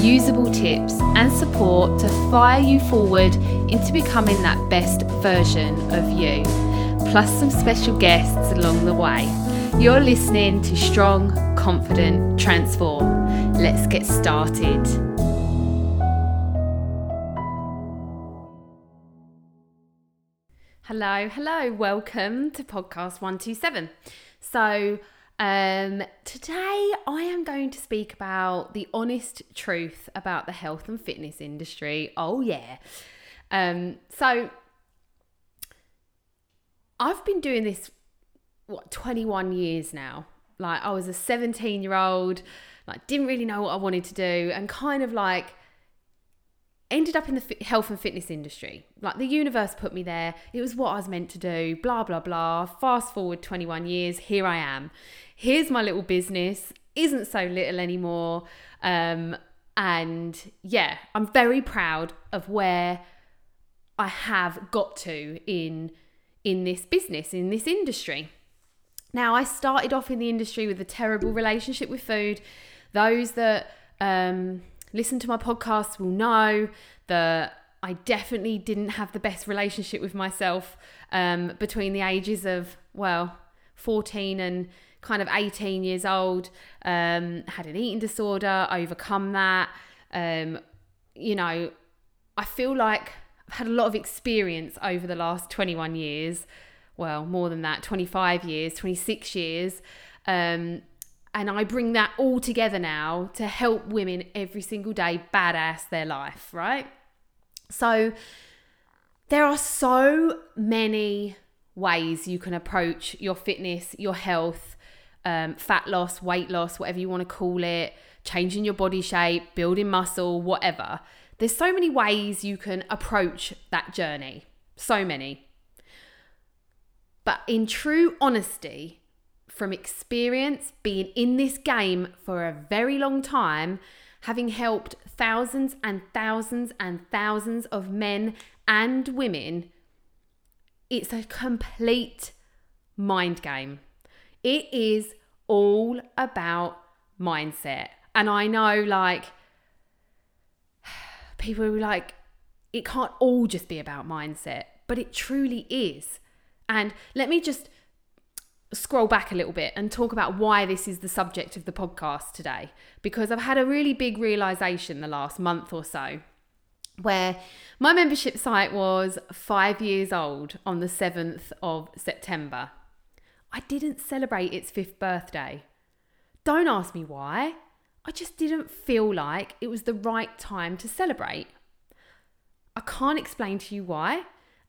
usable 0.00 0.52
tips, 0.52 0.94
and 1.16 1.32
support 1.32 1.98
to 2.00 2.08
fire 2.30 2.60
you 2.60 2.80
forward 2.80 3.34
into 3.70 3.92
becoming 3.92 4.40
that 4.42 4.58
best 4.70 5.02
version 5.22 5.74
of 5.92 6.08
you, 6.10 6.42
plus 7.10 7.30
some 7.38 7.50
special 7.50 7.96
guests 7.98 8.52
along 8.52 8.84
the 8.84 8.94
way. 8.94 9.24
You're 9.78 10.00
listening 10.00 10.62
to 10.62 10.76
Strong, 10.76 11.56
Confident, 11.56 12.38
Transform. 12.38 13.54
Let's 13.54 13.86
get 13.86 14.06
started. 14.06 14.86
Hello, 20.82 21.28
hello, 21.28 21.72
welcome 21.72 22.50
to 22.52 22.64
podcast 22.64 23.20
127. 23.20 23.90
So, 24.40 24.98
um, 25.38 26.02
today 26.24 26.92
I 27.06 27.22
am 27.22 27.44
going 27.44 27.70
to 27.70 27.78
speak 27.78 28.12
about 28.12 28.74
the 28.74 28.88
honest 28.92 29.42
truth 29.54 30.08
about 30.14 30.46
the 30.46 30.52
health 30.52 30.88
and 30.88 31.00
fitness 31.00 31.40
industry. 31.40 32.12
Oh, 32.16 32.40
yeah. 32.40 32.78
Um, 33.50 33.96
so, 34.08 34.50
I've 37.00 37.24
been 37.24 37.40
doing 37.40 37.64
this, 37.64 37.90
what, 38.66 38.90
21 38.90 39.52
years 39.52 39.94
now. 39.94 40.26
Like, 40.58 40.82
I 40.82 40.90
was 40.90 41.06
a 41.06 41.12
17 41.12 41.82
year 41.82 41.94
old, 41.94 42.42
like, 42.86 43.06
didn't 43.06 43.26
really 43.26 43.44
know 43.44 43.62
what 43.62 43.70
I 43.70 43.76
wanted 43.76 44.04
to 44.04 44.14
do, 44.14 44.50
and 44.52 44.68
kind 44.68 45.02
of 45.02 45.12
like, 45.12 45.54
ended 46.90 47.16
up 47.16 47.28
in 47.28 47.34
the 47.34 47.64
health 47.64 47.90
and 47.90 48.00
fitness 48.00 48.30
industry. 48.30 48.86
Like 49.00 49.18
the 49.18 49.26
universe 49.26 49.74
put 49.76 49.92
me 49.92 50.02
there. 50.02 50.34
It 50.52 50.60
was 50.60 50.74
what 50.74 50.90
I 50.90 50.96
was 50.96 51.08
meant 51.08 51.30
to 51.30 51.38
do, 51.38 51.76
blah, 51.82 52.04
blah, 52.04 52.20
blah. 52.20 52.66
Fast 52.66 53.12
forward 53.12 53.42
21 53.42 53.86
years, 53.86 54.18
here 54.18 54.46
I 54.46 54.56
am. 54.56 54.90
Here's 55.34 55.70
my 55.70 55.82
little 55.82 56.02
business, 56.02 56.72
isn't 56.96 57.26
so 57.26 57.44
little 57.44 57.78
anymore. 57.78 58.44
Um, 58.82 59.36
and 59.76 60.50
yeah, 60.62 60.98
I'm 61.14 61.26
very 61.32 61.60
proud 61.60 62.12
of 62.32 62.48
where 62.48 63.00
I 63.98 64.08
have 64.08 64.70
got 64.70 64.96
to 64.98 65.40
in 65.46 65.92
in 66.44 66.64
this 66.64 66.86
business, 66.86 67.34
in 67.34 67.50
this 67.50 67.66
industry. 67.66 68.30
Now, 69.12 69.34
I 69.34 69.44
started 69.44 69.92
off 69.92 70.10
in 70.10 70.18
the 70.18 70.28
industry 70.28 70.66
with 70.66 70.80
a 70.80 70.84
terrible 70.84 71.32
relationship 71.32 71.90
with 71.90 72.02
food. 72.02 72.40
Those 72.92 73.32
that 73.32 73.70
um, 74.00 74.62
listen 74.92 75.18
to 75.20 75.28
my 75.28 75.36
podcast 75.36 75.98
will 75.98 76.08
know 76.10 76.68
that 77.06 77.54
I 77.82 77.92
definitely 77.92 78.58
didn't 78.58 78.90
have 78.90 79.12
the 79.12 79.20
best 79.20 79.46
relationship 79.46 80.00
with 80.00 80.14
myself 80.14 80.76
um, 81.12 81.52
between 81.58 81.92
the 81.92 82.00
ages 82.00 82.44
of, 82.44 82.76
well, 82.92 83.36
14 83.74 84.40
and 84.40 84.68
kind 85.00 85.22
of 85.22 85.28
18 85.30 85.84
years 85.84 86.04
old. 86.04 86.50
Um, 86.84 87.44
had 87.46 87.66
an 87.66 87.76
eating 87.76 88.00
disorder, 88.00 88.66
overcome 88.70 89.32
that. 89.32 89.68
Um, 90.12 90.58
you 91.14 91.34
know, 91.34 91.70
I 92.36 92.44
feel 92.44 92.76
like 92.76 93.12
I've 93.48 93.54
had 93.54 93.66
a 93.68 93.70
lot 93.70 93.86
of 93.86 93.94
experience 93.94 94.76
over 94.82 95.06
the 95.06 95.16
last 95.16 95.50
21 95.50 95.94
years. 95.94 96.46
Well, 96.96 97.24
more 97.24 97.48
than 97.48 97.62
that, 97.62 97.82
25 97.84 98.44
years, 98.44 98.74
26 98.74 99.34
years. 99.36 99.82
Um, 100.26 100.82
and 101.34 101.50
I 101.50 101.64
bring 101.64 101.92
that 101.92 102.12
all 102.18 102.40
together 102.40 102.78
now 102.78 103.30
to 103.34 103.46
help 103.46 103.86
women 103.86 104.24
every 104.34 104.62
single 104.62 104.92
day 104.92 105.22
badass 105.32 105.88
their 105.90 106.06
life, 106.06 106.52
right? 106.52 106.86
So 107.70 108.12
there 109.28 109.44
are 109.44 109.58
so 109.58 110.40
many 110.56 111.36
ways 111.74 112.26
you 112.26 112.38
can 112.38 112.54
approach 112.54 113.14
your 113.20 113.34
fitness, 113.34 113.94
your 113.98 114.14
health, 114.14 114.76
um, 115.24 115.54
fat 115.56 115.86
loss, 115.86 116.22
weight 116.22 116.50
loss, 116.50 116.78
whatever 116.78 116.98
you 116.98 117.08
want 117.08 117.20
to 117.20 117.34
call 117.34 117.62
it, 117.62 117.92
changing 118.24 118.64
your 118.64 118.74
body 118.74 119.02
shape, 119.02 119.54
building 119.54 119.90
muscle, 119.90 120.40
whatever. 120.40 121.00
There's 121.38 121.54
so 121.54 121.72
many 121.72 121.90
ways 121.90 122.44
you 122.44 122.56
can 122.56 122.84
approach 122.90 123.54
that 123.70 123.92
journey. 123.92 124.44
So 124.76 125.04
many. 125.04 125.46
But 127.24 127.40
in 127.46 127.66
true 127.66 128.16
honesty, 128.20 128.97
from 129.58 129.72
experience, 129.72 130.72
being 130.82 131.06
in 131.16 131.36
this 131.36 131.58
game 131.58 132.14
for 132.24 132.46
a 132.46 132.64
very 132.70 132.96
long 132.96 133.20
time, 133.20 133.80
having 134.22 134.48
helped 134.48 134.94
thousands 135.06 135.74
and 135.82 136.00
thousands 136.14 136.72
and 136.78 137.00
thousands 137.10 137.66
of 137.66 137.90
men 137.90 138.34
and 138.68 139.08
women, 139.08 139.70
it's 140.88 141.12
a 141.12 141.24
complete 141.24 142.32
mind 142.96 143.42
game. 143.42 143.80
It 144.42 144.72
is 144.72 145.14
all 145.48 146.00
about 146.16 146.78
mindset. 147.20 147.88
And 148.14 148.30
I 148.30 148.46
know, 148.46 148.82
like, 148.82 149.24
people 151.38 151.64
are 151.64 151.80
like, 151.80 152.14
it 152.72 152.84
can't 152.84 153.12
all 153.18 153.46
just 153.46 153.66
be 153.66 153.78
about 153.78 154.08
mindset, 154.08 154.64
but 154.86 154.98
it 154.98 155.12
truly 155.12 155.66
is. 155.68 156.20
And 156.68 156.94
let 157.14 157.28
me 157.28 157.40
just 157.40 157.70
scroll 158.72 159.06
back 159.06 159.32
a 159.32 159.34
little 159.34 159.52
bit 159.52 159.72
and 159.76 159.90
talk 159.90 160.12
about 160.12 160.36
why 160.36 160.66
this 160.66 160.86
is 160.86 160.98
the 160.98 161.08
subject 161.08 161.56
of 161.56 161.64
the 161.64 161.72
podcast 161.72 162.32
today 162.32 162.70
because 163.02 163.30
I've 163.30 163.40
had 163.40 163.56
a 163.56 163.64
really 163.64 163.94
big 163.94 164.18
realization 164.18 165.00
the 165.00 165.08
last 165.08 165.38
month 165.38 165.72
or 165.72 165.84
so 165.84 166.20
where 167.00 167.40
my 167.78 167.92
membership 167.92 168.36
site 168.36 168.72
was 168.72 169.18
5 169.32 169.80
years 169.80 170.12
old 170.12 170.58
on 170.66 170.80
the 170.80 170.86
7th 170.86 171.52
of 171.62 171.88
September. 171.96 172.70
I 173.52 173.60
didn't 173.60 174.00
celebrate 174.00 174.52
its 174.52 174.70
5th 174.70 174.98
birthday. 174.98 175.62
Don't 176.44 176.68
ask 176.68 176.94
me 176.94 177.04
why. 177.04 177.54
I 178.04 178.10
just 178.10 178.36
didn't 178.36 178.70
feel 178.70 179.14
like 179.14 179.54
it 179.60 179.68
was 179.68 179.82
the 179.82 179.94
right 179.94 180.36
time 180.38 180.76
to 180.78 180.88
celebrate. 180.88 181.46
I 182.76 182.80
can't 182.80 183.18
explain 183.18 183.58
to 183.58 183.74
you 183.74 183.84
why. 183.84 184.24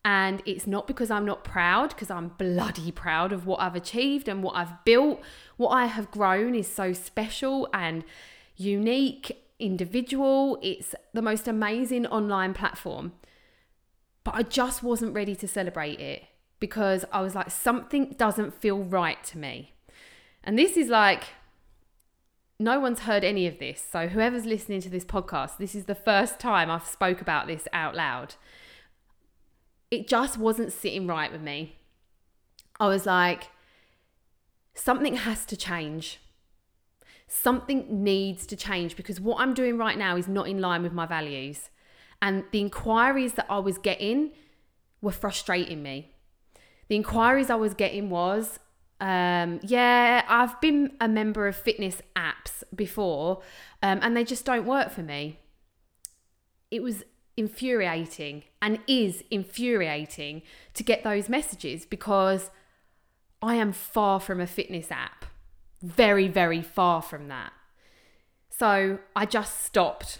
And 0.06 0.42
it's 0.46 0.66
not 0.66 0.88
because 0.88 1.12
I'm 1.12 1.26
not 1.26 1.44
proud, 1.44 1.90
because 1.90 2.10
I'm 2.10 2.30
bloody 2.30 2.92
proud 2.92 3.34
of 3.34 3.46
what 3.46 3.60
I've 3.60 3.76
achieved 3.76 4.28
and 4.28 4.42
what 4.42 4.56
I've 4.56 4.84
built. 4.86 5.22
What 5.58 5.70
I 5.70 5.88
have 5.88 6.10
grown 6.10 6.56
is 6.56 6.68
so 6.68 6.94
special 6.94 7.68
and 7.74 8.06
unique, 8.56 9.44
individual. 9.60 10.58
It's 10.62 10.96
the 11.14 11.22
most 11.22 11.48
amazing 11.48 12.08
online 12.08 12.54
platform. 12.54 13.12
But 14.24 14.36
I 14.36 14.44
just 14.44 14.84
wasn't 14.84 15.14
ready 15.14 15.36
to 15.36 15.48
celebrate 15.48 16.00
it 16.00 16.24
because 16.60 17.04
I 17.12 17.22
was 17.22 17.36
like, 17.36 17.52
something 17.52 18.16
doesn't 18.18 18.54
feel 18.54 18.80
right 18.80 19.22
to 19.26 19.38
me. 19.38 19.74
And 20.44 20.58
this 20.58 20.78
is 20.78 20.88
like, 20.88 21.26
no 22.58 22.80
one's 22.80 23.02
heard 23.02 23.24
any 23.24 23.48
of 23.48 23.60
this. 23.60 23.86
So 23.92 24.08
whoever's 24.08 24.46
listening 24.46 24.82
to 24.82 24.90
this 24.90 25.06
podcast, 25.06 25.58
this 25.58 25.76
is 25.76 25.86
the 25.86 25.96
first 25.96 26.40
time 26.40 26.72
I've 26.72 26.88
spoke 26.88 27.22
about 27.22 27.48
this 27.48 27.68
out 27.74 27.96
loud 27.96 28.36
it 29.92 30.08
just 30.08 30.38
wasn't 30.38 30.72
sitting 30.72 31.08
right 31.08 31.32
with 31.32 31.42
me. 31.42 31.78
I 32.80 32.88
was 32.88 33.06
like, 33.06 33.50
something 34.74 35.16
has 35.18 35.46
to 35.46 35.58
change. 35.58 36.20
Something 37.28 38.04
needs 38.04 38.46
to 38.48 38.56
change 38.56 38.96
because 38.96 39.20
what 39.20 39.40
I'm 39.40 39.54
doing 39.54 39.78
right 39.78 39.98
now 39.98 40.16
is 40.16 40.28
not 40.28 40.48
in 40.48 40.60
line 40.60 40.84
with 40.84 40.94
my 40.94 41.06
values. 41.06 41.70
And 42.22 42.44
the 42.52 42.60
inquiries 42.60 43.34
that 43.34 43.46
I 43.50 43.60
was 43.60 43.78
getting 43.78 44.32
were 45.02 45.12
frustrating 45.12 45.84
me. 45.84 46.12
The 46.88 46.96
inquiries 46.96 47.50
I 47.50 47.56
was 47.56 47.74
getting 47.74 48.10
was, 48.10 48.60
um, 49.00 49.60
yeah, 49.64 50.24
I've 50.28 50.60
been 50.60 50.98
a 51.00 51.08
member 51.08 51.48
of 51.48 51.56
fitness 51.56 52.02
apps 52.16 52.64
before, 52.76 53.42
um, 53.84 54.00
and 54.02 54.18
they 54.18 54.24
just 54.24 54.44
don't 54.44 54.66
work 54.66 54.90
for 54.92 55.04
me. 55.04 55.40
It 56.72 56.84
was 56.84 57.04
infuriating 57.40 58.44
and 58.62 58.80
is 58.86 59.24
infuriating 59.32 60.42
to 60.74 60.84
get 60.84 61.04
those 61.04 61.30
messages 61.30 61.86
because 61.86 62.52
I 63.42 63.56
am 63.56 63.72
far 63.72 64.20
from 64.20 64.42
a 64.42 64.46
fitness 64.46 64.92
app. 64.92 65.26
Very, 65.82 66.28
very 66.28 66.62
far 66.62 67.02
from 67.02 67.30
that. 67.30 67.54
So 68.50 69.00
I 69.16 69.26
just 69.26 69.64
stopped, 69.64 70.20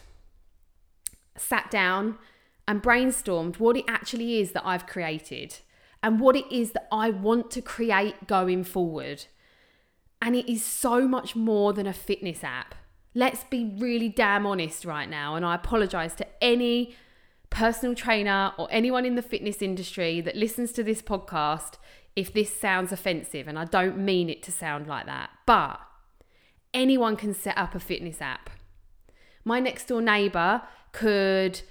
sat 1.36 1.70
down, 1.70 2.18
and 2.66 2.82
brainstormed 2.82 3.60
what 3.60 3.76
it 3.76 3.84
actually 3.88 4.40
is 4.40 4.54
that 4.54 4.66
I've 4.66 4.88
created 4.88 5.58
and 6.02 6.22
what 6.22 6.38
it 6.38 6.50
is 6.50 6.72
that 6.72 6.88
I 6.90 7.10
want 7.10 7.52
to 7.52 7.62
create 7.62 8.28
going 8.28 8.64
forward. 8.64 9.26
And 10.22 10.38
it 10.38 10.50
is 10.50 10.64
so 10.64 11.06
much 11.06 11.36
more 11.36 11.74
than 11.74 11.86
a 11.86 11.94
fitness 11.94 12.46
app. 12.46 12.76
Let's 13.14 13.44
be 13.44 13.74
really 13.78 14.08
damn 14.08 14.46
honest 14.46 14.86
right 14.86 15.10
now. 15.10 15.36
And 15.36 15.46
I 15.46 15.56
apologize 15.56 16.16
to 16.16 16.28
any 16.42 16.96
personal 17.50 17.96
trainer 17.96 18.54
or 18.58 18.68
anyone 18.72 19.06
in 19.06 19.16
the 19.16 19.22
fitness 19.22 19.62
industry 19.62 20.22
that 20.22 20.36
listens 20.36 20.72
to 20.74 20.84
this 20.84 21.02
podcast 21.02 21.74
if 22.16 22.34
this 22.34 22.54
sounds 22.54 22.92
offensive, 22.92 23.48
and 23.48 23.58
I 23.58 23.66
don't 23.66 23.98
mean 23.98 24.30
it 24.30 24.44
to 24.44 24.52
sound 24.52 24.88
like 24.88 25.06
that, 25.06 25.30
but 25.46 25.80
anyone 26.74 27.16
can 27.16 27.34
set 27.34 27.58
up 27.58 27.76
a 27.76 27.80
fitness 27.80 28.22
app. 28.22 28.50
My 29.46 29.60
next 29.60 29.88
door 29.88 30.02
neighbor 30.02 30.62
could 30.92 31.62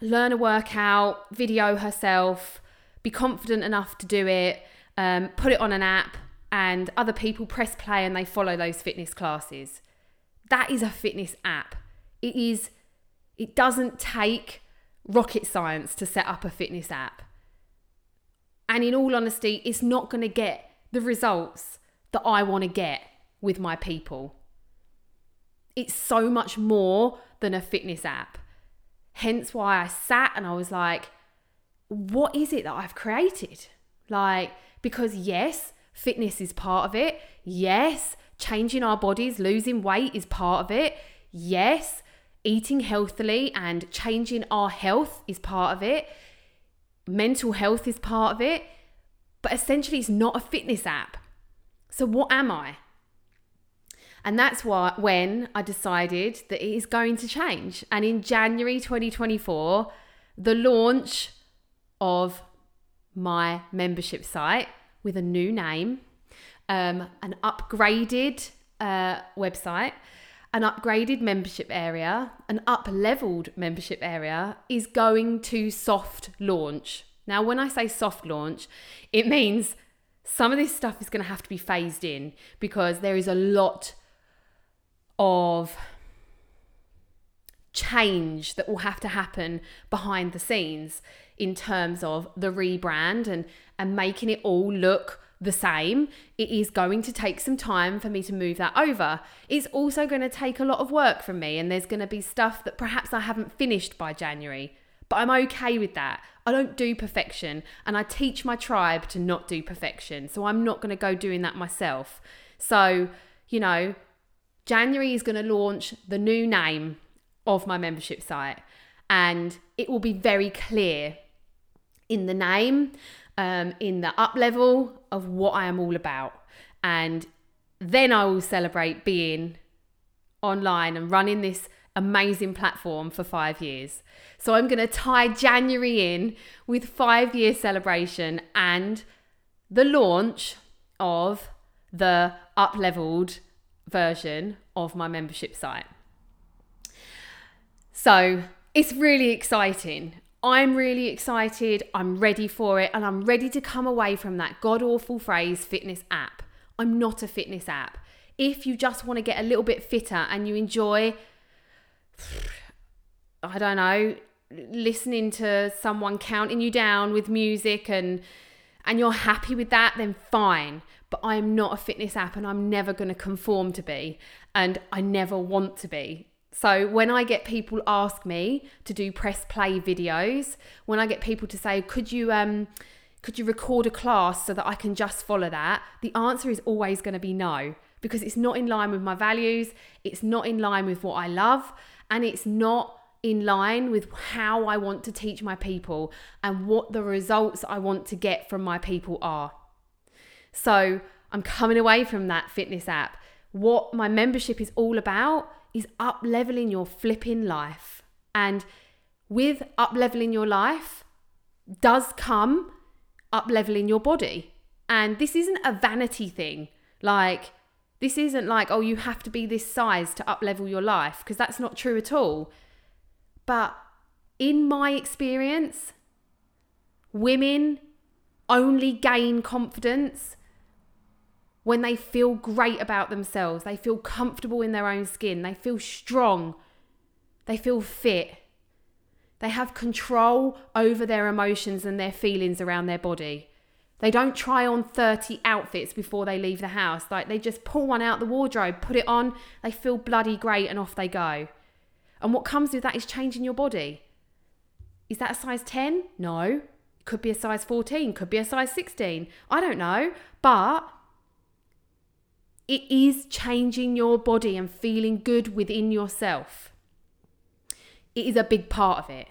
learn 0.00 0.32
a 0.32 0.36
workout, 0.36 1.34
video 1.34 1.76
herself, 1.76 2.60
be 3.02 3.10
confident 3.10 3.64
enough 3.64 3.96
to 3.98 4.06
do 4.06 4.26
it, 4.26 4.62
um, 4.96 5.28
put 5.36 5.52
it 5.52 5.60
on 5.60 5.72
an 5.72 5.82
app, 5.82 6.16
and 6.52 6.90
other 6.96 7.12
people 7.12 7.46
press 7.46 7.74
play 7.76 8.04
and 8.04 8.14
they 8.14 8.24
follow 8.24 8.56
those 8.56 8.80
fitness 8.82 9.12
classes. 9.12 9.80
That 10.50 10.70
is 10.70 10.82
a 10.82 10.90
fitness 10.90 11.36
app. 11.44 11.74
It 12.22 12.36
is. 12.36 12.70
It 13.36 13.56
doesn't 13.56 13.98
take 13.98 14.62
rocket 15.06 15.46
science 15.46 15.94
to 15.96 16.06
set 16.06 16.26
up 16.26 16.44
a 16.44 16.50
fitness 16.50 16.90
app. 16.90 17.22
And 18.68 18.82
in 18.82 18.94
all 18.94 19.14
honesty, 19.14 19.60
it's 19.64 19.82
not 19.82 20.10
going 20.10 20.22
to 20.22 20.28
get 20.28 20.70
the 20.92 21.00
results 21.00 21.78
that 22.12 22.22
I 22.24 22.42
want 22.42 22.62
to 22.62 22.68
get 22.68 23.00
with 23.40 23.58
my 23.58 23.76
people. 23.76 24.36
It's 25.76 25.94
so 25.94 26.30
much 26.30 26.56
more 26.56 27.18
than 27.40 27.52
a 27.52 27.60
fitness 27.60 28.04
app. 28.04 28.38
Hence 29.12 29.52
why 29.52 29.82
I 29.82 29.88
sat 29.88 30.32
and 30.34 30.46
I 30.46 30.54
was 30.54 30.70
like, 30.70 31.10
what 31.88 32.34
is 32.34 32.52
it 32.52 32.64
that 32.64 32.72
I've 32.72 32.94
created? 32.94 33.66
Like, 34.08 34.52
because 34.82 35.14
yes, 35.14 35.72
fitness 35.92 36.40
is 36.40 36.52
part 36.52 36.88
of 36.88 36.94
it. 36.94 37.20
Yes, 37.44 38.16
changing 38.38 38.82
our 38.82 38.96
bodies, 38.96 39.38
losing 39.38 39.82
weight 39.82 40.14
is 40.14 40.26
part 40.26 40.64
of 40.64 40.70
it. 40.70 40.96
Yes, 41.30 42.02
eating 42.44 42.80
healthily 42.80 43.52
and 43.54 43.90
changing 43.90 44.44
our 44.50 44.70
health 44.70 45.22
is 45.26 45.38
part 45.38 45.76
of 45.76 45.82
it. 45.82 46.06
Mental 47.06 47.52
health 47.52 47.88
is 47.88 47.98
part 47.98 48.34
of 48.34 48.40
it. 48.40 48.62
But 49.42 49.52
essentially, 49.52 49.98
it's 49.98 50.08
not 50.08 50.36
a 50.36 50.40
fitness 50.40 50.86
app. 50.86 51.16
So, 51.90 52.06
what 52.06 52.32
am 52.32 52.50
I? 52.50 52.76
And 54.24 54.38
that's 54.38 54.64
why 54.64 54.94
when 54.96 55.48
I 55.54 55.60
decided 55.60 56.42
that 56.48 56.64
it 56.64 56.74
is 56.74 56.86
going 56.86 57.18
to 57.18 57.28
change. 57.28 57.84
And 57.92 58.04
in 58.04 58.22
January 58.22 58.80
2024, 58.80 59.92
the 60.38 60.54
launch 60.54 61.30
of 62.00 62.42
my 63.14 63.62
membership 63.70 64.24
site 64.24 64.68
with 65.02 65.16
a 65.16 65.22
new 65.22 65.52
name, 65.52 66.00
um, 66.68 67.08
an 67.22 67.36
upgraded 67.44 68.50
uh, 68.80 69.20
website, 69.36 69.92
an 70.54 70.62
upgraded 70.62 71.20
membership 71.20 71.66
area, 71.68 72.30
an 72.48 72.60
up 72.64 72.86
leveled 72.88 73.48
membership 73.56 73.98
area 74.00 74.56
is 74.68 74.86
going 74.86 75.40
to 75.40 75.68
soft 75.68 76.30
launch. 76.38 77.04
Now, 77.26 77.42
when 77.42 77.58
I 77.58 77.66
say 77.66 77.88
soft 77.88 78.24
launch, 78.24 78.68
it 79.12 79.26
means 79.26 79.74
some 80.22 80.52
of 80.52 80.58
this 80.58 80.74
stuff 80.74 81.02
is 81.02 81.10
going 81.10 81.24
to 81.24 81.28
have 81.28 81.42
to 81.42 81.48
be 81.48 81.58
phased 81.58 82.04
in 82.04 82.34
because 82.60 83.00
there 83.00 83.16
is 83.16 83.26
a 83.26 83.34
lot 83.34 83.94
of 85.18 85.76
change 87.72 88.54
that 88.54 88.68
will 88.68 88.78
have 88.78 89.00
to 89.00 89.08
happen 89.08 89.60
behind 89.90 90.30
the 90.30 90.38
scenes 90.38 91.02
in 91.36 91.56
terms 91.56 92.04
of 92.04 92.28
the 92.36 92.52
rebrand 92.52 93.26
and 93.26 93.44
and 93.76 93.96
making 93.96 94.30
it 94.30 94.40
all 94.44 94.72
look 94.72 95.20
the 95.40 95.52
same. 95.52 96.08
It 96.38 96.48
is 96.48 96.70
going 96.70 97.02
to 97.02 97.12
take 97.12 97.40
some 97.40 97.56
time 97.56 98.00
for 98.00 98.08
me 98.08 98.22
to 98.22 98.32
move 98.32 98.56
that 98.58 98.76
over. 98.76 99.20
It's 99.48 99.66
also 99.66 100.06
going 100.06 100.20
to 100.22 100.28
take 100.28 100.60
a 100.60 100.64
lot 100.64 100.78
of 100.78 100.90
work 100.90 101.22
from 101.22 101.38
me, 101.38 101.58
and 101.58 101.70
there's 101.70 101.86
going 101.86 102.00
to 102.00 102.06
be 102.06 102.20
stuff 102.20 102.64
that 102.64 102.78
perhaps 102.78 103.12
I 103.12 103.20
haven't 103.20 103.52
finished 103.52 103.98
by 103.98 104.12
January. 104.12 104.76
But 105.08 105.16
I'm 105.16 105.30
okay 105.30 105.78
with 105.78 105.94
that. 105.94 106.22
I 106.46 106.52
don't 106.52 106.76
do 106.76 106.94
perfection, 106.94 107.62
and 107.86 107.96
I 107.96 108.02
teach 108.02 108.44
my 108.44 108.56
tribe 108.56 109.08
to 109.08 109.18
not 109.18 109.48
do 109.48 109.62
perfection. 109.62 110.28
So 110.28 110.44
I'm 110.44 110.64
not 110.64 110.80
going 110.80 110.90
to 110.90 110.96
go 110.96 111.14
doing 111.14 111.42
that 111.42 111.56
myself. 111.56 112.20
So, 112.58 113.08
you 113.48 113.60
know, 113.60 113.94
January 114.66 115.12
is 115.12 115.22
going 115.22 115.36
to 115.36 115.54
launch 115.54 115.94
the 116.08 116.18
new 116.18 116.46
name 116.46 116.96
of 117.46 117.66
my 117.66 117.76
membership 117.76 118.22
site, 118.22 118.60
and 119.10 119.58
it 119.76 119.90
will 119.90 119.98
be 119.98 120.14
very 120.14 120.48
clear 120.48 121.18
in 122.08 122.26
the 122.26 122.34
name, 122.34 122.92
um, 123.36 123.74
in 123.80 124.00
the 124.00 124.18
up 124.20 124.34
level 124.34 124.92
of 125.10 125.28
what 125.28 125.52
I 125.52 125.66
am 125.66 125.78
all 125.80 125.96
about. 125.96 126.34
And 126.82 127.26
then 127.78 128.12
I 128.12 128.24
will 128.24 128.40
celebrate 128.40 129.04
being 129.04 129.56
online 130.42 130.96
and 130.96 131.10
running 131.10 131.40
this 131.40 131.68
amazing 131.96 132.54
platform 132.54 133.10
for 133.10 133.24
five 133.24 133.60
years. 133.60 134.02
So 134.38 134.54
I'm 134.54 134.68
going 134.68 134.78
to 134.78 134.86
tie 134.86 135.28
January 135.28 136.14
in 136.14 136.36
with 136.66 136.84
five 136.84 137.34
year 137.34 137.54
celebration 137.54 138.40
and 138.54 139.02
the 139.70 139.84
launch 139.84 140.56
of 141.00 141.48
the 141.92 142.34
up 142.56 142.76
leveled 142.76 143.38
version 143.88 144.56
of 144.76 144.94
my 144.94 145.08
membership 145.08 145.54
site. 145.54 145.86
So 147.92 148.42
it's 148.74 148.92
really 148.92 149.30
exciting. 149.30 150.14
I'm 150.44 150.76
really 150.76 151.08
excited. 151.08 151.82
I'm 151.94 152.18
ready 152.18 152.46
for 152.46 152.78
it. 152.78 152.90
And 152.92 153.04
I'm 153.04 153.24
ready 153.24 153.48
to 153.48 153.60
come 153.62 153.86
away 153.86 154.14
from 154.14 154.36
that 154.36 154.60
god 154.60 154.82
awful 154.82 155.18
phrase 155.18 155.64
fitness 155.64 156.04
app. 156.10 156.42
I'm 156.78 156.98
not 156.98 157.22
a 157.22 157.28
fitness 157.28 157.68
app. 157.68 157.96
If 158.36 158.66
you 158.66 158.76
just 158.76 159.06
want 159.06 159.16
to 159.16 159.22
get 159.22 159.40
a 159.40 159.42
little 159.42 159.62
bit 159.62 159.82
fitter 159.82 160.26
and 160.28 160.46
you 160.46 160.54
enjoy, 160.54 161.14
I 163.42 163.58
don't 163.58 163.76
know, 163.76 164.16
listening 164.50 165.30
to 165.32 165.72
someone 165.80 166.18
counting 166.18 166.60
you 166.60 166.70
down 166.70 167.12
with 167.12 167.28
music 167.28 167.88
and 167.88 168.20
and 168.84 168.98
you're 168.98 169.12
happy 169.12 169.54
with 169.54 169.70
that, 169.70 169.94
then 169.96 170.14
fine. 170.30 170.82
But 171.08 171.20
I'm 171.22 171.54
not 171.54 171.72
a 171.72 171.76
fitness 171.78 172.16
app 172.16 172.36
and 172.36 172.46
I'm 172.46 172.68
never 172.68 172.92
going 172.92 173.08
to 173.08 173.14
conform 173.14 173.72
to 173.72 173.82
be. 173.82 174.18
And 174.54 174.78
I 174.92 175.00
never 175.00 175.38
want 175.38 175.78
to 175.78 175.88
be. 175.88 176.26
So 176.56 176.86
when 176.86 177.10
I 177.10 177.24
get 177.24 177.44
people 177.44 177.82
ask 177.84 178.24
me 178.24 178.64
to 178.84 178.94
do 178.94 179.10
press 179.10 179.44
play 179.48 179.80
videos, 179.80 180.56
when 180.86 181.00
I 181.00 181.06
get 181.06 181.20
people 181.20 181.48
to 181.48 181.58
say, 181.58 181.82
"Could 181.82 182.12
you 182.12 182.30
um 182.32 182.68
could 183.22 183.38
you 183.38 183.44
record 183.44 183.86
a 183.86 183.90
class 183.90 184.46
so 184.46 184.54
that 184.54 184.66
I 184.66 184.76
can 184.76 184.94
just 184.94 185.26
follow 185.26 185.50
that?" 185.50 185.82
The 186.00 186.14
answer 186.14 186.50
is 186.50 186.62
always 186.64 187.02
going 187.02 187.14
to 187.14 187.18
be 187.18 187.32
no 187.32 187.74
because 188.00 188.22
it's 188.22 188.36
not 188.36 188.56
in 188.56 188.68
line 188.68 188.92
with 188.92 189.02
my 189.02 189.16
values, 189.16 189.72
it's 190.04 190.22
not 190.22 190.46
in 190.46 190.58
line 190.58 190.86
with 190.86 191.02
what 191.02 191.14
I 191.14 191.26
love, 191.26 191.72
and 192.08 192.24
it's 192.24 192.46
not 192.46 193.00
in 193.22 193.44
line 193.44 193.90
with 193.90 194.12
how 194.12 194.66
I 194.66 194.76
want 194.76 195.02
to 195.04 195.12
teach 195.12 195.42
my 195.42 195.56
people 195.56 196.12
and 196.42 196.68
what 196.68 196.92
the 196.92 197.02
results 197.02 197.64
I 197.68 197.78
want 197.78 198.06
to 198.06 198.16
get 198.16 198.48
from 198.48 198.62
my 198.62 198.78
people 198.78 199.18
are. 199.22 199.52
So, 200.52 201.00
I'm 201.32 201.42
coming 201.42 201.78
away 201.78 202.04
from 202.04 202.28
that 202.28 202.48
fitness 202.48 202.88
app. 202.88 203.16
What 203.50 203.92
my 203.92 204.08
membership 204.08 204.60
is 204.60 204.70
all 204.76 204.98
about 204.98 205.50
is 205.74 205.86
up 206.00 206.20
leveling 206.22 206.70
your 206.70 206.86
flipping 206.86 207.44
life. 207.44 208.00
And 208.34 208.64
with 209.28 209.62
up 209.76 209.92
leveling 209.92 210.32
your 210.32 210.46
life 210.46 211.04
does 211.80 212.12
come 212.16 212.70
up 213.32 213.50
leveling 213.50 213.88
your 213.88 214.00
body. 214.00 214.52
And 214.88 215.18
this 215.18 215.34
isn't 215.34 215.58
a 215.64 215.72
vanity 215.72 216.28
thing. 216.28 216.68
Like, 217.02 217.52
this 218.00 218.16
isn't 218.16 218.46
like, 218.46 218.70
oh, 218.70 218.80
you 218.80 218.96
have 218.96 219.22
to 219.24 219.30
be 219.30 219.46
this 219.46 219.70
size 219.70 220.14
to 220.14 220.30
up 220.30 220.42
level 220.42 220.68
your 220.68 220.82
life, 220.82 221.18
because 221.18 221.36
that's 221.36 221.58
not 221.58 221.76
true 221.76 221.96
at 221.96 222.12
all. 222.12 222.52
But 223.46 223.74
in 224.38 224.68
my 224.68 224.92
experience, 224.92 225.92
women 227.12 227.78
only 228.48 228.92
gain 228.92 229.42
confidence 229.42 230.36
when 231.64 231.80
they 231.82 231.96
feel 231.96 232.34
great 232.34 232.80
about 232.80 233.10
themselves, 233.10 233.64
they 233.64 233.76
feel 233.76 233.96
comfortable 233.96 234.62
in 234.62 234.72
their 234.72 234.86
own 234.86 235.04
skin, 235.04 235.42
they 235.42 235.54
feel 235.54 235.78
strong, 235.78 236.54
they 237.46 237.56
feel 237.56 237.80
fit, 237.80 238.36
they 239.40 239.48
have 239.48 239.74
control 239.74 240.56
over 240.74 241.04
their 241.04 241.26
emotions 241.26 241.84
and 241.84 241.98
their 241.98 242.12
feelings 242.12 242.60
around 242.60 242.86
their 242.86 242.98
body. 242.98 243.48
They 243.98 244.10
don't 244.10 244.36
try 244.36 244.66
on 244.66 244.84
30 244.84 245.40
outfits 245.44 245.92
before 245.92 246.24
they 246.24 246.38
leave 246.38 246.60
the 246.60 246.68
house. 246.68 247.04
Like 247.10 247.28
they 247.28 247.38
just 247.38 247.64
pull 247.64 247.86
one 247.86 248.02
out 248.02 248.20
the 248.20 248.26
wardrobe, 248.26 248.80
put 248.80 248.96
it 248.96 249.08
on, 249.08 249.34
they 249.62 249.70
feel 249.70 249.96
bloody 249.96 250.36
great, 250.36 250.68
and 250.68 250.78
off 250.78 250.94
they 250.94 251.08
go. 251.08 251.48
And 252.20 252.32
what 252.32 252.44
comes 252.44 252.72
with 252.72 252.82
that 252.82 252.96
is 252.96 253.06
changing 253.06 253.44
your 253.44 253.54
body. 253.54 254.02
Is 255.08 255.18
that 255.18 255.32
a 255.32 255.34
size 255.34 255.62
10? 255.62 256.04
No. 256.18 256.62
Could 257.04 257.20
be 257.20 257.30
a 257.30 257.34
size 257.34 257.64
14, 257.64 258.14
could 258.14 258.30
be 258.30 258.38
a 258.38 258.44
size 258.44 258.72
16. 258.72 259.26
I 259.50 259.60
don't 259.60 259.78
know. 259.78 260.12
But 260.40 260.88
it 262.66 262.82
is 262.90 263.26
changing 263.26 263.96
your 263.96 264.18
body 264.18 264.56
and 264.56 264.70
feeling 264.70 265.20
good 265.22 265.54
within 265.54 265.92
yourself. 265.92 266.72
It 268.14 268.26
is 268.26 268.36
a 268.36 268.44
big 268.44 268.68
part 268.68 268.98
of 268.98 269.10
it. 269.10 269.28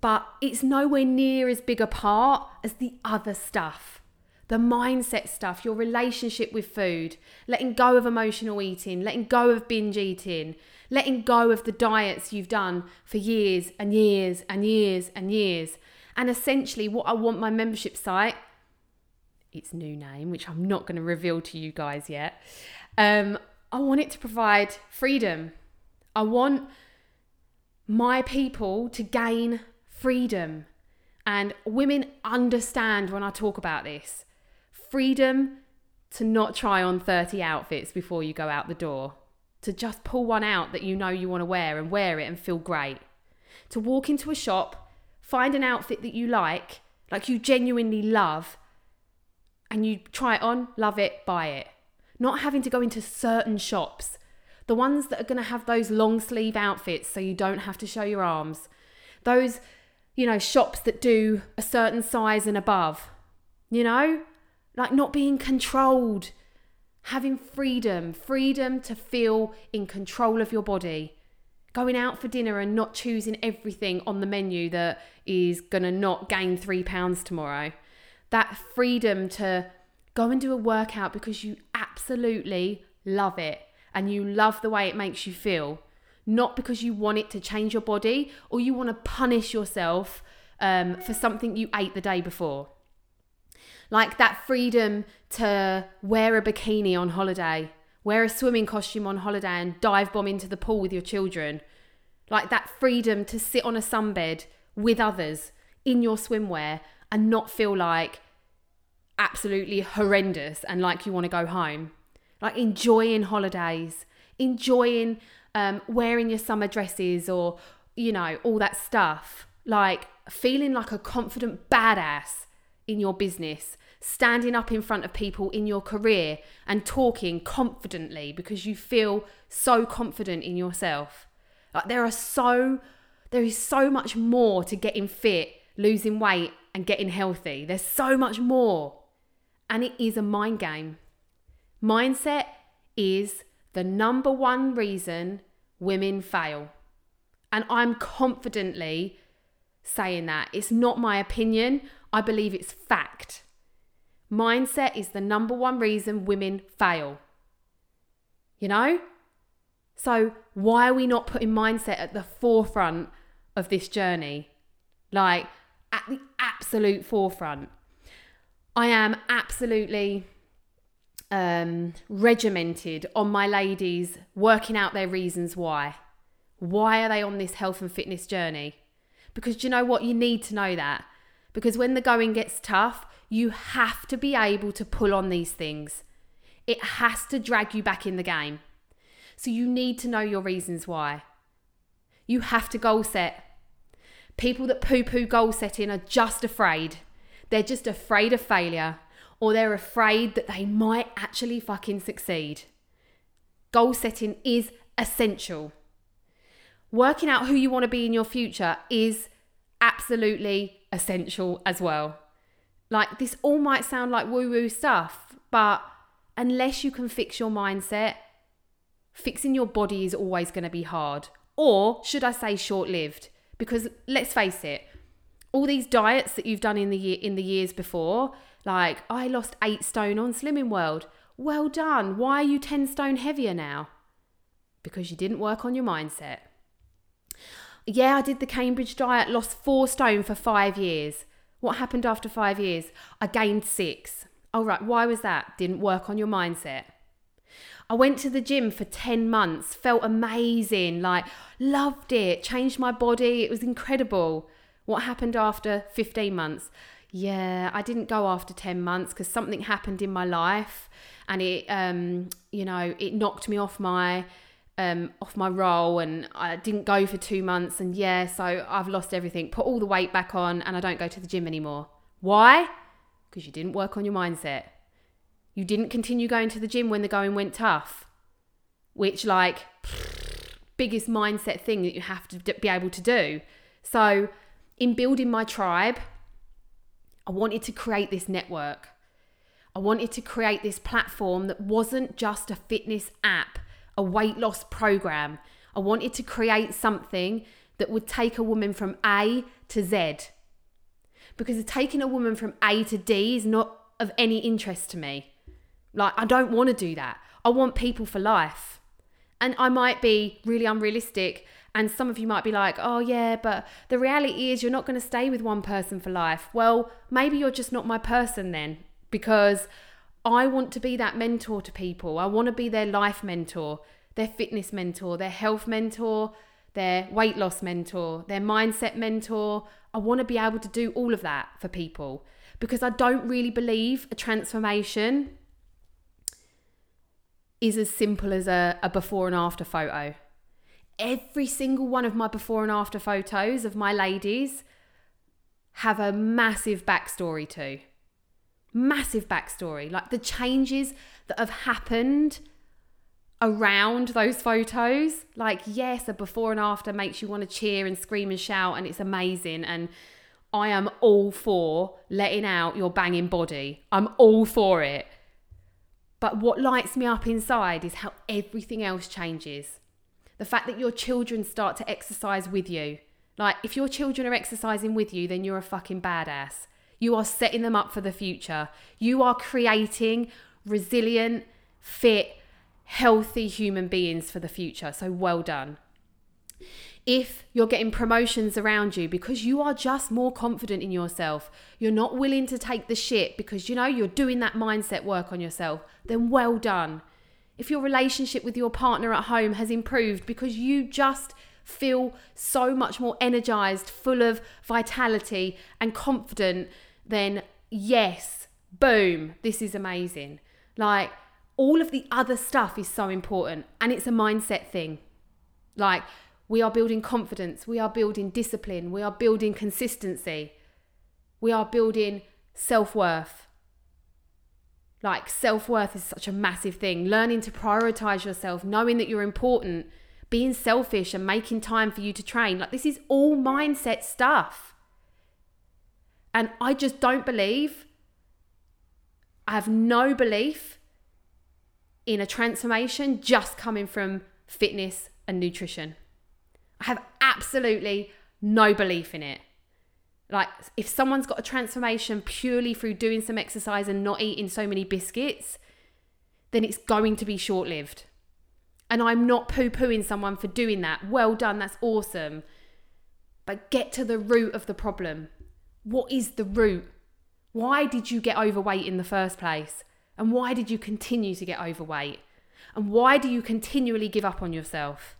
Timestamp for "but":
0.00-0.26, 215.50-215.82, 313.36-313.66, 366.20-366.38, 463.44-463.70